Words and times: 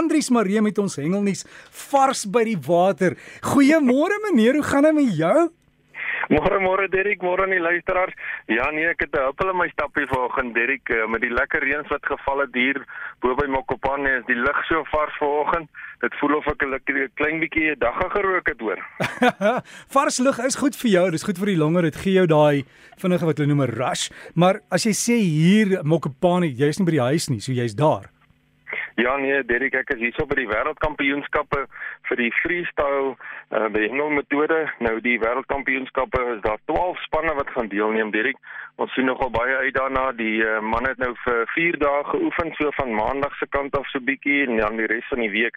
Andrius 0.00 0.30
Maree 0.32 0.62
met 0.64 0.78
ons 0.80 0.96
hengelnuus 0.96 1.44
vars 1.90 2.24
by 2.24 2.44
die 2.48 2.58
water. 2.66 3.18
Goeiemôre 3.52 4.16
meneer, 4.28 4.56
hoe 4.56 4.68
gaan 4.72 4.88
dit 4.88 4.96
met 4.96 5.16
jou? 5.18 5.50
Môre 6.30 6.60
môre 6.62 6.86
Derek, 6.86 7.24
môre 7.26 7.42
aan 7.42 7.50
die 7.50 7.62
luisteraars. 7.62 8.14
Ja 8.46 8.68
nee, 8.70 8.86
ek 8.86 9.00
het 9.02 9.14
'n 9.18 9.24
huppel 9.26 9.50
in 9.50 9.56
my 9.58 9.68
stappie 9.68 10.06
vanoggend 10.06 10.54
Derek 10.54 10.88
eh, 10.88 11.08
met 11.10 11.20
die 11.20 11.32
lekker 11.32 11.60
reëns 11.60 11.88
wat 11.90 12.06
geval 12.06 12.40
het 12.40 12.54
hier 12.54 12.84
bo 13.20 13.34
by 13.34 13.46
Mokopane 13.46 14.18
is 14.18 14.24
die 14.26 14.38
lug 14.38 14.64
so 14.68 14.84
vars 14.92 15.16
vanoggend. 15.18 15.68
Dit 16.00 16.14
voel 16.20 16.36
of 16.36 16.46
ek 16.46 16.62
'n 16.62 17.10
klein 17.14 17.40
bietjie 17.40 17.74
'n 17.74 17.78
dagga 17.78 18.08
gerook 18.08 18.46
het 18.46 18.60
hoor. 18.60 18.78
vars 19.96 20.18
lug 20.18 20.38
is 20.38 20.56
goed 20.56 20.76
vir 20.76 20.90
jou, 20.90 21.10
dis 21.10 21.24
goed 21.24 21.38
vir 21.38 21.46
die 21.46 21.58
longe, 21.58 21.82
dit 21.82 21.96
gee 21.96 22.12
jou 22.12 22.26
daai 22.26 22.64
vinnige 22.96 23.26
wat 23.26 23.38
hulle 23.38 23.48
noem 23.48 23.66
'n 23.66 23.74
rush. 23.74 24.10
Maar 24.34 24.60
as 24.70 24.84
jy 24.84 24.94
sê 24.94 25.16
hier 25.18 25.82
Mokopane, 25.82 26.46
jy's 26.46 26.78
nie 26.78 26.86
by 26.86 26.92
die 26.92 27.08
huis 27.10 27.28
nie, 27.28 27.40
so 27.40 27.52
jy's 27.52 27.74
daar. 27.74 28.06
Ja 29.00 29.16
nee, 29.16 29.44
Derek, 29.48 29.72
ek 29.80 29.94
is 29.94 30.00
hierso 30.02 30.26
by 30.28 30.36
die 30.36 30.48
wêreldkampioenskappe 30.50 31.60
vir 32.08 32.18
die 32.20 32.32
freestyle 32.42 33.14
uh 33.56 33.68
by 33.72 33.86
hengelmetode. 33.86 34.58
Nou 34.84 34.98
die 35.00 35.14
wêreldkampioenskappe 35.22 36.20
is 36.34 36.42
daar 36.44 36.58
12 36.68 37.00
spanne 37.06 37.32
wat 37.38 37.52
gaan 37.54 37.70
deelneem, 37.72 38.10
Derek. 38.12 38.36
Ons 38.76 38.92
sien 38.92 39.08
nogal 39.08 39.32
baie 39.32 39.56
uit 39.62 39.72
daarna. 39.78 40.10
Die 40.18 40.42
uh, 40.44 40.58
man 40.60 40.84
het 40.88 41.00
nou 41.00 41.14
vir 41.22 41.48
4 41.54 41.78
dae 41.80 42.02
geoefen 42.10 42.52
so 42.58 42.74
van 42.76 42.92
maandag 42.98 43.38
se 43.38 43.48
kant 43.56 43.78
af 43.78 43.88
so 43.88 44.04
bietjie 44.04 44.42
en 44.50 44.60
dan 44.60 44.76
die 44.82 44.90
res 44.92 45.08
van 45.08 45.24
die 45.24 45.32
week 45.32 45.56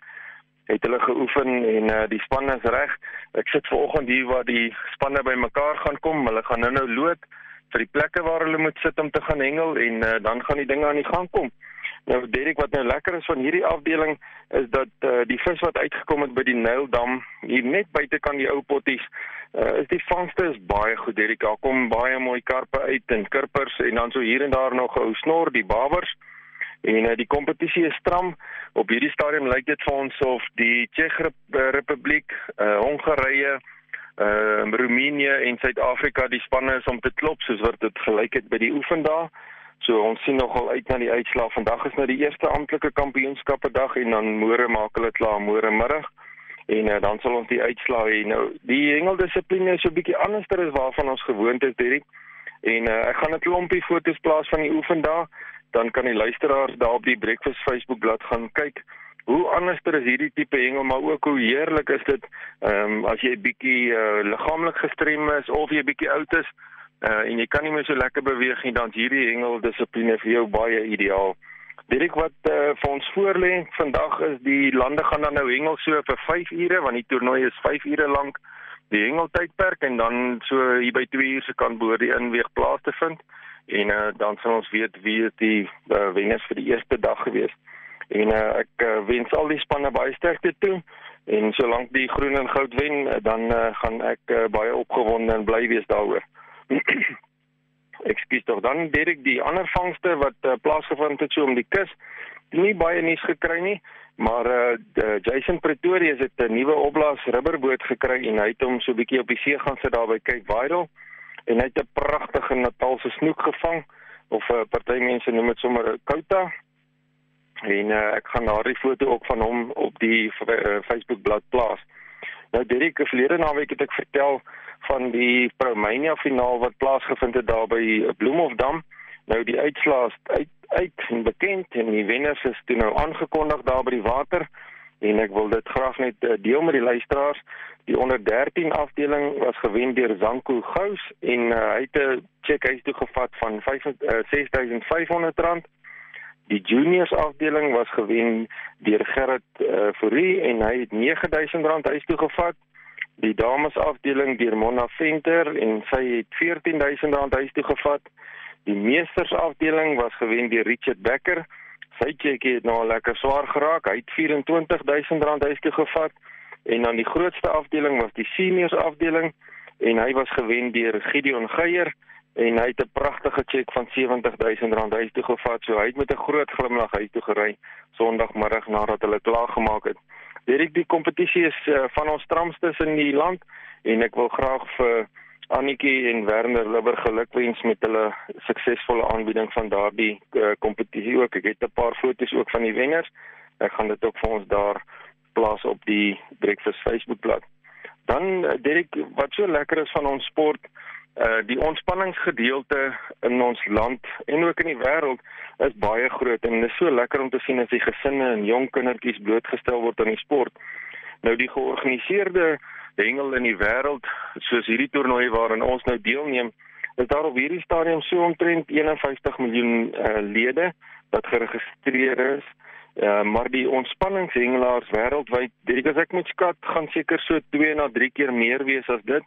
het 0.72 0.88
hulle 0.88 1.02
geoefen 1.04 1.52
en 1.74 1.92
uh 1.98 2.00
die 2.16 2.22
spanne 2.24 2.56
is 2.62 2.72
reg. 2.78 2.96
Ek 3.44 3.52
sit 3.52 3.68
vanoggend 3.74 4.08
hier 4.14 4.30
waar 4.32 4.48
die 4.48 4.70
spanne 4.94 5.26
bymekaar 5.28 5.84
gaan 5.84 6.00
kom. 6.00 6.24
Hulle 6.32 6.46
gaan 6.48 6.64
nou-nou 6.64 6.88
lood 6.96 7.28
vir 7.76 7.84
die 7.84 7.92
plekke 7.92 8.24
waar 8.24 8.48
hulle 8.48 8.64
moet 8.70 8.80
sit 8.88 9.04
om 9.04 9.12
te 9.12 9.26
gaan 9.28 9.44
hengel 9.44 9.76
en 9.90 10.00
uh, 10.00 10.16
dan 10.24 10.40
gaan 10.48 10.64
die 10.64 10.70
dinge 10.72 10.88
aan 10.88 11.04
die 11.04 11.12
gang 11.12 11.28
kom. 11.36 11.52
Nou 12.06 12.20
Derek 12.30 12.60
wat 12.60 12.72
nou 12.76 12.84
lekker 12.86 13.16
is 13.16 13.26
van 13.26 13.40
hierdie 13.40 13.66
afdeling 13.66 14.18
is 14.50 14.66
dat 14.70 14.92
uh, 15.08 15.22
die 15.28 15.40
vis 15.40 15.60
wat 15.64 15.78
uitgekom 15.78 16.26
het 16.26 16.34
by 16.36 16.44
die 16.44 16.58
Nyldam 16.58 17.22
hier 17.48 17.64
net 17.64 17.88
buite 17.96 18.20
kan 18.20 18.38
die 18.38 18.50
ou 18.52 18.60
potties 18.68 19.06
uh, 19.54 19.80
is 19.80 19.88
die 19.88 20.02
vangste 20.10 20.50
is 20.52 20.60
baie 20.68 20.98
goed 20.98 21.16
Derek. 21.16 21.40
Daar 21.40 21.58
kom 21.60 21.88
baie 21.90 22.20
mooi 22.20 22.42
karpe 22.42 22.82
uit 22.82 23.16
en 23.16 23.28
kirpers 23.28 23.80
en 23.80 23.96
dan 23.96 24.12
so 24.12 24.20
hier 24.20 24.44
en 24.44 24.52
daar 24.52 24.76
nog 24.76 24.98
ou 25.00 25.14
snor, 25.24 25.52
die 25.52 25.66
bawers. 25.66 26.16
En 26.82 27.06
uh, 27.06 27.16
die 27.16 27.28
kompetisie 27.28 27.86
is 27.88 27.96
stram. 28.02 28.36
Op 28.74 28.90
hierdie 28.90 29.14
stadium 29.14 29.48
lyk 29.48 29.66
dit 29.66 29.88
vir 29.88 29.94
ons 29.94 30.20
of 30.28 30.44
die 30.60 30.90
Tsjech 30.92 31.16
Republiek, 31.78 32.36
uh, 32.58 32.80
Hongarye, 32.82 33.56
uh, 34.18 34.68
Roemenië 34.82 35.40
en 35.48 35.58
Suid-Afrika 35.62 36.28
die 36.28 36.44
spanne 36.44 36.76
is 36.82 36.92
om 36.92 37.00
te 37.00 37.14
klop 37.16 37.42
soos 37.48 37.62
wat 37.64 37.80
dit 37.80 38.06
gelyk 38.08 38.42
het 38.42 38.50
by 38.52 38.60
die 38.66 38.74
oefendae. 38.76 39.30
So 39.84 40.00
ons 40.00 40.22
sien 40.24 40.38
nogal 40.40 40.70
uit 40.70 40.88
na 40.88 40.98
die 41.02 41.12
uitslae. 41.12 41.52
Vandag 41.52 41.82
is 41.86 41.96
nou 42.00 42.06
die 42.08 42.22
eerste 42.22 42.48
amptelike 42.56 42.94
kampioenskappe 42.96 43.72
dag 43.76 43.96
en 44.00 44.16
dan 44.16 44.30
môre 44.40 44.70
maak 44.72 44.96
hulle 44.96 45.12
klaar 45.12 45.42
môre 45.44 45.72
middag. 45.76 46.08
En 46.72 46.88
uh, 46.88 47.00
dan 47.04 47.20
sal 47.20 47.36
ons 47.42 47.50
die 47.50 47.60
uitslae 47.60 48.14
hê. 48.14 48.22
Nou 48.32 48.46
die 48.70 48.94
hengeldissipline 48.94 49.76
is 49.76 49.84
so 49.84 49.92
'n 49.92 49.98
bietjie 50.00 50.16
anderster 50.28 50.64
as 50.64 50.72
waarvan 50.78 51.12
ons 51.12 51.26
gewoond 51.28 51.64
is, 51.68 51.76
Derek. 51.76 52.08
En 52.64 52.88
uh, 52.88 53.00
ek 53.12 53.20
gaan 53.20 53.36
'n 53.36 53.44
klompie 53.44 53.84
foto's 53.84 54.24
plaas 54.24 54.48
van 54.56 54.64
die 54.64 54.72
oefendag, 54.72 55.28
dan 55.76 55.92
kan 55.92 56.06
die 56.06 56.16
luisteraars 56.16 56.80
daar 56.80 56.96
op 56.96 57.04
die 57.04 57.20
Breakfast 57.20 57.60
Facebook 57.68 58.00
bladsy 58.00 58.28
gaan 58.32 58.52
kyk. 58.52 58.84
Hoe 59.26 59.48
anderster 59.48 59.96
is 59.96 60.08
hierdie 60.08 60.32
tipe 60.34 60.58
hengel, 60.58 60.84
maar 60.84 61.04
ook 61.04 61.24
hoe 61.24 61.40
heerlik 61.40 61.90
is 61.90 62.04
dit 62.04 62.24
ehm 62.60 63.04
um, 63.04 63.06
as 63.06 63.20
jy 63.20 63.36
bietjie 63.36 63.92
uh, 63.92 64.24
liggaamlik 64.24 64.78
gestrem 64.78 65.30
is 65.30 65.50
of 65.50 65.70
jy 65.72 65.84
bietjie 65.84 66.12
oud 66.12 66.40
is 66.40 66.48
uh, 67.04 67.24
en 67.30 67.40
jy 67.42 67.48
kan 67.52 67.64
nie 67.64 67.74
meer 67.74 67.86
so 67.88 67.98
lekker 67.98 68.24
beweeg 68.26 68.64
nie 68.64 68.76
dan 68.76 68.94
hierdie 68.96 69.28
hengel 69.32 69.60
dissipline 69.64 70.18
vir 70.24 70.32
jou 70.38 70.46
baie 70.48 70.86
ideaal. 70.96 71.36
Direk 71.92 72.16
wat 72.16 72.50
uh, 72.50 72.72
vir 72.80 72.90
ons 72.90 73.12
voorlê 73.16 73.54
vandag 73.78 74.20
is 74.30 74.40
die 74.48 74.72
lande 74.76 75.04
gaan 75.10 75.26
dan 75.28 75.38
nou 75.40 75.48
hengel 75.52 75.78
so 75.84 76.02
vir 76.08 76.20
5 76.28 76.52
ure 76.56 76.82
want 76.86 77.00
die 77.00 77.08
toernooi 77.12 77.44
is 77.50 77.64
5 77.66 77.86
ure 77.92 78.08
lank 78.08 78.40
die 78.94 79.04
hengeltydperk 79.08 79.84
en 79.88 79.98
dan 79.98 80.42
so 80.48 80.78
hier 80.80 80.94
by 80.96 81.06
2 81.16 81.30
ure 81.36 81.46
se 81.48 81.56
kan 81.58 81.78
boor 81.82 81.98
die 82.00 82.14
inweeg 82.16 82.50
plaas 82.54 82.82
te 82.88 82.94
vind 83.02 83.22
en 83.68 83.94
uh, 83.96 84.10
dan 84.20 84.38
sal 84.42 84.60
ons 84.60 84.72
weet 84.76 84.98
wie 85.04 85.22
is 85.28 85.36
die 85.42 85.64
uh, 85.66 86.10
wenners 86.16 86.44
vir 86.50 86.60
die 86.60 86.68
eerste 86.72 87.00
dag 87.00 87.20
gewees. 87.24 87.54
En 88.12 88.34
uh, 88.36 88.60
ek 88.64 88.84
uh, 88.84 89.00
wens 89.08 89.32
al 89.40 89.48
die 89.52 89.62
spanne 89.64 89.92
baie 89.96 90.14
sterkte 90.18 90.52
toe 90.60 90.82
en 91.32 91.54
solank 91.56 91.94
die 91.96 92.10
groen 92.12 92.36
en 92.36 92.50
goud 92.52 92.76
wen 92.80 93.08
dan 93.24 93.48
uh, 93.52 93.72
gaan 93.80 94.02
ek 94.04 94.36
uh, 94.36 94.46
baie 94.52 94.76
opgewonde 94.76 95.36
en 95.36 95.48
bly 95.48 95.64
wees 95.72 95.88
daaroor. 95.92 96.24
Ekskuus 98.12 98.44
tog 98.44 98.60
dan 98.62 98.90
Derek 98.92 99.24
die 99.24 99.42
ander 99.42 99.70
vangste 99.74 100.16
wat 100.16 100.36
uh, 100.42 100.54
plaasgevind 100.62 101.20
het 101.20 101.32
so 101.32 101.44
om 101.44 101.56
die 101.56 101.68
kus 101.70 101.92
nie 102.50 102.76
baie 102.76 103.02
nuus 103.02 103.22
gekry 103.24 103.60
nie 103.62 103.80
maar 104.16 104.46
uh, 104.46 104.78
Jason 105.22 105.60
Pretorius 105.60 106.20
het 106.20 106.38
'n 106.38 106.54
nuwe 106.54 106.74
opblaas 106.74 107.24
rubberboot 107.26 107.84
gekry 107.84 108.28
en 108.28 108.38
hy 108.38 108.48
het 108.48 108.62
hom 108.62 108.80
so 108.80 108.94
bietjie 108.94 109.20
op 109.20 109.28
die 109.28 109.38
see 109.38 109.60
gaan 109.60 109.78
sit 109.82 109.92
daar 109.92 110.08
by 110.08 110.20
Cape 110.22 110.46
Vidal 110.46 110.90
en 111.46 111.58
hy 111.58 111.64
het 111.64 111.80
'n 111.82 111.90
pragtige 111.94 112.56
Natalse 112.56 113.10
snoek 113.10 113.42
gevang 113.42 113.86
of 114.28 114.50
'n 114.50 114.54
uh, 114.54 114.66
party 114.70 115.00
mense 115.00 115.32
noem 115.32 115.48
dit 115.48 115.58
sommer 115.58 115.94
'n 115.94 116.00
kouta. 116.04 116.54
En 117.62 117.90
uh, 117.90 118.16
ek 118.16 118.28
gaan 118.28 118.46
daardie 118.46 118.78
foto 118.78 119.06
ook 119.06 119.26
van 119.26 119.42
hom 119.42 119.72
op 119.72 120.00
die 120.00 120.34
uh, 120.48 120.80
Facebook 120.82 121.22
bladsy 121.22 121.48
plaas. 121.50 121.82
Nou 122.52 122.66
Derek 122.66 123.00
verlede 123.04 123.38
naweek 123.38 123.70
het 123.70 123.82
ek 123.82 123.94
vertel 123.94 124.42
van 124.88 125.12
die 125.12 125.52
Promania 125.58 126.16
finaal 126.16 126.60
wat 126.60 126.78
plaasgevind 126.78 127.34
het 127.34 127.48
daar 127.48 127.68
by 127.68 128.14
Bloemhofdam. 128.18 128.84
Nou 129.26 129.44
die 129.44 129.60
uitslae 129.60 130.08
is 130.08 130.18
uit 130.24 130.50
uit 130.74 131.06
en 131.10 131.24
bekend 131.24 131.66
en 131.70 131.92
die 131.92 132.06
wenners 132.06 132.44
is 132.44 132.62
toe 132.66 132.76
nou 132.76 132.96
aangekondig 132.98 133.62
daar 133.62 133.84
by 133.84 133.92
die 133.94 134.06
water 134.06 134.48
en 135.04 135.20
ek 135.20 135.34
wil 135.36 135.50
dit 135.52 135.70
graag 135.76 135.98
net 136.00 136.16
uh, 136.24 136.38
deel 136.42 136.62
met 136.62 136.78
die 136.78 136.84
luisteraars. 136.84 137.42
Die 137.84 137.98
onder 138.00 138.24
13 138.24 138.72
afdeling 138.72 139.38
was 139.44 139.60
gewen 139.60 139.94
deur 139.94 140.16
Zanku 140.20 140.62
Gous 140.62 141.04
en 141.20 141.50
uh, 141.52 141.62
hy 141.76 141.82
het 141.86 142.00
'n 142.02 142.28
cheque 142.42 142.68
huis 142.72 142.82
toe 142.84 142.94
gevat 142.94 143.32
van 143.42 143.62
5 143.62 143.86
uh, 143.86 144.20
6500 144.32 145.40
rand. 145.40 145.68
Die 146.48 146.62
juniors 146.62 147.12
afdeling 147.12 147.76
was 147.76 147.90
gewen 147.90 148.48
deur 148.78 149.06
Gerrit 149.06 149.50
uh, 149.58 149.92
Fourie 150.00 150.42
en 150.42 150.62
hy 150.62 150.80
het 150.80 150.92
9000 150.92 151.66
rand 151.66 151.88
huis 151.88 152.06
toe 152.06 152.18
gevat 152.18 152.56
die 153.16 153.34
dames 153.34 153.76
afdeling 153.78 154.38
deur 154.38 154.56
Mona 154.58 154.88
Venter 154.98 155.56
en 155.56 155.82
sy 155.92 156.04
het 156.18 156.28
R14000 156.42 157.38
huis 157.38 157.52
toe 157.54 157.64
gevat. 157.64 158.02
Die 158.64 158.76
meesters 158.76 159.34
afdeling 159.34 160.00
was 160.02 160.16
gewen 160.16 160.50
deur 160.50 160.64
Richard 160.64 161.02
Becker. 161.02 161.46
Sy 162.00 162.14
cheque 162.18 162.56
het 162.56 162.64
nou 162.64 162.86
lekker 162.88 163.16
swaar 163.16 163.48
geraak. 163.48 163.86
Hy 163.86 164.02
het 164.02 164.14
R24000 164.18 165.48
huis 165.48 165.60
toe 165.60 165.72
gevat. 165.72 166.12
En 166.64 166.82
dan 166.82 166.96
die 166.96 167.08
grootste 167.08 167.50
afdeling 167.50 168.02
was 168.02 168.14
die 168.14 168.28
seniors 168.36 168.74
afdeling 168.74 169.34
en 169.84 169.98
hy 170.00 170.14
was 170.14 170.32
gewen 170.32 170.72
deur 170.72 171.02
Gideon 171.12 171.50
Geier 171.50 171.94
en 172.34 172.58
hy 172.58 172.68
het 172.72 172.82
'n 172.82 172.90
pragtige 172.94 173.44
cheque 173.46 173.74
van 173.74 173.88
R70000 173.88 174.94
huis 174.94 175.12
toe 175.12 175.24
gevat. 175.24 175.64
So 175.64 175.78
hy 175.78 175.86
het 175.86 175.96
met 175.96 176.12
'n 176.12 176.24
groot 176.28 176.52
glimlag 176.52 176.92
huis 176.92 177.12
toe 177.12 177.22
gery 177.22 177.58
Sondagmiddag 177.92 178.68
nadat 178.68 179.02
hulle 179.02 179.20
klaar 179.20 179.48
gemaak 179.48 179.84
het. 179.84 179.98
Direk 180.50 180.74
die 180.74 180.86
kompetisie 180.86 181.46
is 181.48 181.60
uh, 181.72 181.86
van 181.96 182.10
ons 182.10 182.24
stramstes 182.28 182.80
in 182.84 182.96
die 183.00 183.14
land 183.16 183.44
en 183.84 184.04
ek 184.04 184.16
wil 184.16 184.32
graag 184.34 184.66
vir 184.78 185.06
Annetjie 185.54 186.10
en 186.10 186.26
Werner 186.26 186.70
Libber 186.72 186.98
gelukwens 187.04 187.62
met 187.68 187.82
hulle 187.86 188.08
suksesvolle 188.48 189.08
aanbieding 189.14 189.52
van 189.54 189.70
daardie 189.70 190.16
uh, 190.40 190.54
kompetisie 190.60 191.18
ook. 191.20 191.36
Ek 191.36 191.50
het 191.52 191.64
'n 191.64 191.74
paar 191.74 191.96
foto's 192.00 192.34
ook 192.34 192.50
van 192.50 192.64
die 192.64 192.74
wenners. 192.74 193.10
Ek 193.60 193.72
gaan 193.72 193.88
dit 193.88 194.04
ook 194.04 194.18
vir 194.18 194.30
ons 194.30 194.48
daar 194.48 194.82
plaas 195.34 195.64
op 195.64 195.86
die 195.86 196.20
Breakfast 196.40 196.80
Facebookblad. 196.82 197.44
Dan 198.06 198.44
uh, 198.44 198.54
Dirk, 198.62 198.96
wat 199.16 199.32
so 199.32 199.48
lekker 199.48 199.78
is 199.78 199.92
van 199.92 200.06
ons 200.06 200.26
sport, 200.26 200.60
uh 201.14 201.42
die 201.46 201.60
ontspanningsgedeelte 201.62 202.94
in 203.22 203.42
ons 203.42 203.66
land 203.66 204.06
en 204.26 204.44
ook 204.44 204.60
in 204.60 204.72
die 204.72 204.82
wêreld 204.82 205.22
is 205.58 205.76
baie 205.78 206.10
groot 206.10 206.46
en 206.46 206.62
dit 206.62 206.70
is 206.70 206.78
so 206.78 206.90
lekker 206.90 207.22
om 207.22 207.30
te 207.30 207.42
sien 207.46 207.60
as 207.62 207.70
die 207.70 207.84
gesinne 207.84 208.32
en 208.34 208.46
jong 208.46 208.70
kindertjies 208.74 209.22
blootgestel 209.22 209.82
word 209.82 210.00
aan 210.02 210.10
die 210.10 210.24
sport. 210.24 210.54
Nou 211.22 211.36
die 211.38 211.50
georganiseerde 211.50 212.58
hengel 212.96 213.36
in 213.38 213.46
die 213.46 213.58
wêreld 213.58 214.10
soos 214.50 214.66
hierdie 214.70 214.90
toernooi 214.90 215.30
waarin 215.34 215.62
ons 215.62 215.86
nou 215.86 216.00
deelneem, 216.02 216.50
is 217.02 217.08
daar 217.08 217.30
op 217.30 217.38
hierdie 217.38 217.62
stadium 217.62 218.02
so 218.02 218.26
omtrent 218.26 218.70
51 218.70 219.38
miljoen 219.38 219.94
uh, 219.94 220.18
lede 220.22 220.72
wat 221.14 221.30
geregistreer 221.30 222.20
is. 222.38 222.50
Uh, 222.94 223.22
maar 223.26 223.50
die 223.50 223.66
ontspanningshengelaars 223.70 224.90
wêreldwyd, 224.94 225.54
dit 225.66 225.86
is 225.86 225.98
ek 225.98 226.12
moet 226.14 226.28
skat, 226.30 226.58
gaan 226.62 226.90
seker 226.94 227.22
so 227.26 227.40
2 227.56 227.74
na 227.78 227.88
3 227.94 228.12
keer 228.14 228.34
meer 228.34 228.66
wees 228.66 228.90
as 228.94 229.02
dit 229.10 229.26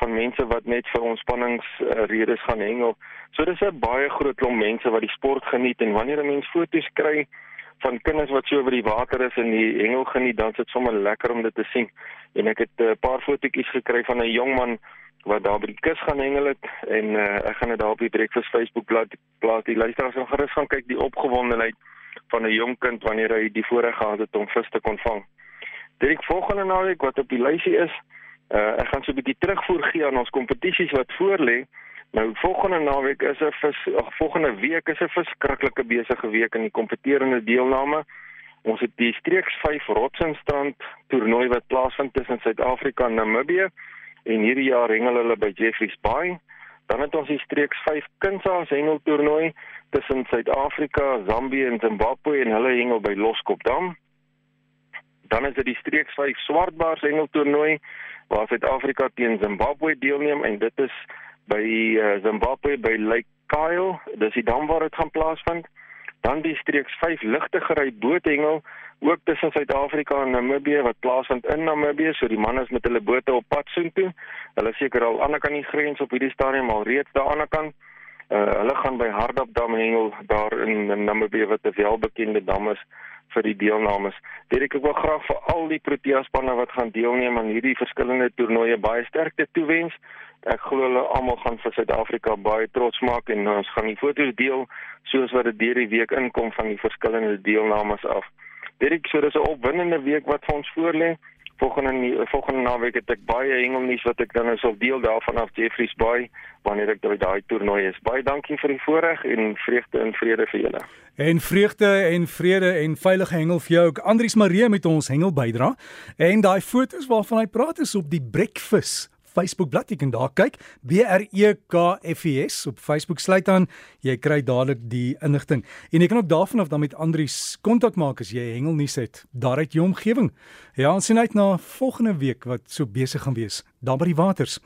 van 0.00 0.16
mense 0.16 0.46
wat 0.52 0.64
net 0.64 0.88
vir 0.92 1.06
ontspanningsredes 1.12 2.42
gaan 2.48 2.64
hengel. 2.64 2.96
So 3.36 3.44
dis 3.44 3.60
'n 3.60 3.78
baie 3.78 4.08
groot 4.08 4.36
klomp 4.36 4.58
mense 4.58 4.90
wat 4.90 5.00
die 5.06 5.16
sport 5.16 5.44
geniet 5.52 5.80
en 5.80 5.92
wanneer 5.92 6.20
'n 6.22 6.32
mens 6.32 6.50
foto's 6.50 6.88
kry 6.94 7.26
van 7.84 8.00
kinders 8.00 8.30
wat 8.30 8.46
so 8.46 8.56
oor 8.60 8.70
die 8.70 8.88
water 8.94 9.20
is 9.24 9.36
en 9.36 9.50
die 9.50 9.68
hengel 9.82 10.04
geniet, 10.04 10.36
dan 10.36 10.50
is 10.50 10.56
dit 10.56 10.68
sommer 10.68 10.92
lekker 10.92 11.30
om 11.32 11.42
dit 11.42 11.54
te 11.54 11.64
sien. 11.72 11.88
En 12.34 12.46
ek 12.46 12.58
het 12.58 12.76
'n 12.78 12.96
paar 13.00 13.20
fotootjies 13.20 13.70
gekry 13.70 14.04
van 14.04 14.18
'n 14.18 14.30
jong 14.30 14.54
man 14.54 14.78
wat 15.24 15.44
daar 15.44 15.58
by 15.58 15.66
die 15.66 15.80
kus 15.84 16.00
gaan 16.00 16.18
hengel 16.18 16.44
het 16.44 16.64
en 16.88 17.04
uh, 17.04 17.34
ek 17.50 17.56
gaan 17.56 17.68
dit 17.68 17.78
daar 17.78 17.90
op 17.90 17.98
die 17.98 18.08
Breakfast 18.08 18.48
Facebook 18.48 18.84
bladsy 18.84 19.16
plaas. 19.38 19.64
Die 19.64 19.76
luisteraars 19.76 20.14
kan 20.14 20.26
gerus 20.26 20.52
gaan 20.52 20.66
kyk 20.66 20.86
die 20.86 21.00
opgewondenheid 21.00 21.74
van 22.28 22.42
'n 22.42 22.52
jong 22.52 22.78
kind 22.78 23.02
wanneer 23.02 23.32
hy 23.34 23.50
die 23.52 23.66
voorreg 23.66 23.96
gehad 23.96 24.18
het 24.18 24.36
om 24.36 24.48
vis 24.48 24.70
te 24.70 24.80
kon 24.80 24.98
vang. 24.98 25.24
Direk 25.98 26.24
volgende 26.24 26.64
naweek 26.64 27.02
wat 27.02 27.18
op 27.18 27.28
die 27.28 27.42
lysie 27.42 27.76
is, 27.76 27.92
uh, 28.54 28.80
ek 28.82 28.88
gaan 28.88 29.02
so 29.02 29.12
'n 29.12 29.18
bietjie 29.20 29.38
terugvoer 29.38 29.82
gee 29.92 30.06
aan 30.06 30.18
ons 30.18 30.30
kompetisies 30.30 30.90
wat 30.90 31.12
voorlê. 31.18 31.64
Nou 32.12 32.30
volgende 32.34 32.78
naweek 32.78 33.22
is 33.22 33.40
'n 33.40 33.52
vis, 33.60 33.78
ag 33.96 34.16
volgende 34.16 34.54
week 34.54 34.88
is 34.88 35.00
'n 35.00 35.08
verskriklike 35.08 35.84
besige 35.84 36.28
week 36.30 36.54
in 36.54 36.62
die 36.62 36.76
kompeterende 36.78 37.44
deelname. 37.44 38.04
Ons 38.62 38.80
het 38.80 38.90
die 38.96 39.12
streeks 39.12 39.54
5 39.62 39.86
Rotsenstrand 39.86 40.76
toernooi 41.08 41.48
wat 41.48 41.66
plaasvind 41.66 42.14
tussen 42.14 42.40
Suid-Afrika 42.40 43.06
en 43.06 43.14
Namibië 43.14 43.68
en 44.24 44.40
hierdie 44.40 44.68
jaar 44.68 44.88
hengel 44.88 45.14
hulle 45.14 45.36
by 45.36 45.50
Jeffreys 45.54 45.96
Bay. 46.00 46.38
Dan 46.86 47.00
het 47.00 47.14
ons 47.14 47.28
die 47.28 47.38
streeks 47.38 47.78
5 47.84 48.04
Kinsaas 48.18 48.68
hengel 48.68 49.00
toernooi 49.04 49.52
tussen 49.90 50.26
Suid-Afrika, 50.28 51.20
Zambië 51.26 51.66
en 51.66 51.78
Zimbabwe 51.78 52.40
en 52.40 52.52
hulle 52.52 52.74
hengel 52.76 53.00
by 53.00 53.14
Loskopdam. 53.14 53.96
Dan 55.30 55.46
is 55.46 55.54
dit 55.54 55.64
die 55.64 55.78
streeks 55.78 56.14
5 56.18 56.38
Swartbaars 56.46 57.02
hengel 57.06 57.28
toernooi 57.30 57.78
waar 58.28 58.46
Suid-Afrika 58.46 59.08
teen 59.14 59.38
Zimbabwe 59.42 59.94
deelneem 59.98 60.44
en 60.44 60.58
dit 60.58 60.82
is 60.86 60.94
by 61.50 61.62
uh, 61.62 62.16
Zimbabwe 62.24 62.78
by 62.78 62.96
Lake 62.98 63.30
Kyle. 63.46 63.98
Dis 64.22 64.34
die 64.34 64.46
dam 64.46 64.66
waar 64.66 64.86
dit 64.86 64.94
gaan 64.94 65.10
plaasvind. 65.10 65.66
Dan 66.26 66.42
die 66.42 66.56
streeks 66.56 66.98
5 66.98 67.22
ligte 67.22 67.60
gery 67.60 67.92
boothengel 68.02 68.62
ook 69.00 69.22
tussen 69.24 69.50
Suid-Afrika 69.50 70.22
en 70.22 70.30
Namibië 70.30 70.82
wat 70.82 70.98
plaasvind 70.98 71.46
in 71.46 71.64
Namibië. 71.64 72.12
So 72.12 72.28
die 72.28 72.38
manne 72.38 72.66
is 72.66 72.74
met 72.74 72.84
hulle 72.84 73.00
bote 73.00 73.32
op 73.32 73.44
pad 73.48 73.70
soontoe. 73.74 74.10
Hulle 74.54 74.72
seker 74.82 75.04
al 75.04 75.10
aan 75.10 75.16
die 75.16 75.24
ander 75.24 75.40
kant 75.46 75.58
die 75.60 75.70
grens 75.70 76.00
op 76.00 76.10
hierdie 76.10 76.34
stadium 76.34 76.70
al 76.70 76.82
reeds 76.90 77.12
daar 77.12 77.30
aan 77.30 77.46
die 77.46 77.48
kant 77.54 77.74
uh, 78.30 78.52
hulle 78.60 78.76
gaan 78.82 78.98
by 78.98 79.08
Hardapdam 79.08 79.74
hengel 79.74 80.12
daar 80.26 80.52
in, 80.66 80.90
in 80.90 81.04
Namibië 81.04 81.46
wat 81.46 81.64
'n 81.64 81.76
welbekende 81.76 82.44
dam 82.44 82.70
is 82.70 82.82
vir 83.34 83.42
die 83.42 83.56
deelnames. 83.56 84.14
Direk 84.48 84.74
ek 84.74 84.82
wil 84.82 84.92
graag 84.92 85.26
vir 85.26 85.38
al 85.54 85.68
die 85.68 85.78
Protea 85.78 86.22
spanne 86.22 86.54
wat 86.54 86.72
gaan 86.72 86.90
deelneem 86.90 87.38
aan 87.38 87.52
hierdie 87.54 87.76
verskillende 87.76 88.30
toernooie 88.34 88.76
baie 88.76 89.04
sterkte 89.04 89.46
toewens 89.52 89.94
ek 90.48 90.60
glo 90.64 90.86
hulle 90.86 91.02
almal 91.16 91.36
gaan 91.42 91.58
vir 91.60 91.74
Suid-Afrika 91.76 92.36
baie 92.40 92.68
trots 92.72 93.00
maak 93.04 93.28
en 93.28 93.48
ons 93.48 93.72
gaan 93.74 93.90
die 93.90 93.98
foto's 94.00 94.32
deel 94.38 94.64
soos 95.12 95.32
wat 95.36 95.50
dit 95.50 95.58
deur 95.60 95.80
die 95.82 95.90
week 95.92 96.14
inkom 96.16 96.52
van 96.56 96.70
die 96.72 96.80
verskillende 96.80 97.36
deelnames 97.44 98.04
af. 98.04 98.24
Is 98.80 99.10
so 99.12 99.20
dis 99.20 99.34
'n 99.34 99.50
opwindende 99.52 100.00
week 100.02 100.26
wat 100.26 100.44
vir 100.46 100.54
ons 100.56 100.72
voorlê. 100.76 101.16
Volgende 101.60 102.24
volgende 102.32 102.62
naweek 102.64 102.94
het 102.96 103.10
ek 103.12 103.20
baie 103.28 103.52
hengelnuus 103.52 104.04
wat 104.08 104.22
ek 104.24 104.32
dan 104.32 104.46
nou 104.48 104.56
sal 104.62 104.72
deel 104.80 105.02
daarvan 105.04 105.42
af 105.42 105.50
Jeffreys 105.58 105.92
Bay 106.00 106.30
wanneer 106.64 106.94
ek 106.94 107.02
by 107.04 107.18
daai 107.20 107.42
toernooi 107.52 107.82
is. 107.90 107.98
Baie 108.06 108.24
dankie 108.24 108.56
vir 108.62 108.72
die 108.72 108.80
voorreg 108.80 109.26
en 109.28 109.52
vreugde 109.66 110.00
en 110.00 110.14
vrede 110.16 110.48
vir 110.48 110.64
julle. 110.64 110.82
En 111.20 111.40
vreugde 111.44 111.90
en 112.14 112.24
vrede 112.26 112.72
en 112.80 112.96
veilige 112.96 113.36
hengel 113.36 113.60
vir 113.66 113.76
jou. 113.76 113.86
Andries 114.14 114.38
Marie 114.40 114.68
met 114.72 114.88
ons 114.88 115.12
hengel 115.12 115.36
bydra. 115.36 115.74
En 116.16 116.40
daai 116.40 116.60
foto's 116.64 117.08
waarvan 117.12 117.44
hy 117.44 117.48
praat 117.52 117.84
is 117.84 117.92
op 117.94 118.08
die 118.08 118.24
Breakfast 118.24 119.10
Facebook 119.32 119.70
bladsy. 119.72 119.96
Kan 119.96 120.12
daar 120.14 120.30
kyk? 120.34 120.58
B 120.86 121.00
R 121.02 121.26
E 121.30 121.54
K 121.66 121.98
F 122.14 122.24
E 122.28 122.48
S 122.48 122.66
op 122.70 122.78
Facebook 122.78 123.18
sluit 123.18 123.48
aan. 123.48 123.66
Jy 124.04 124.16
kry 124.20 124.42
dadelik 124.42 124.84
die 124.90 125.16
inligting. 125.24 125.64
En 125.90 126.00
jy 126.04 126.08
kan 126.10 126.22
ook 126.22 126.28
daarvan 126.28 126.60
af 126.60 126.68
dan 126.68 126.80
met 126.80 126.94
Andrius 126.94 127.58
kontak 127.60 127.96
maak 127.96 128.20
as 128.20 128.30
jy 128.30 128.52
hengel 128.54 128.76
nuus 128.78 128.94
het. 129.00 129.24
Daar 129.32 129.58
uit 129.64 129.72
jou 129.72 129.86
omgewing. 129.86 130.30
Ja 130.78 130.94
ons 130.94 131.08
sien 131.10 131.18
uit 131.18 131.34
na 131.34 131.56
volgende 131.58 132.14
week 132.20 132.44
wat 132.44 132.62
so 132.70 132.86
besig 132.86 133.22
gaan 133.22 133.34
wees. 133.34 133.64
Daar 133.80 133.96
by 133.96 134.12
die 134.12 134.16
waters 134.18 134.60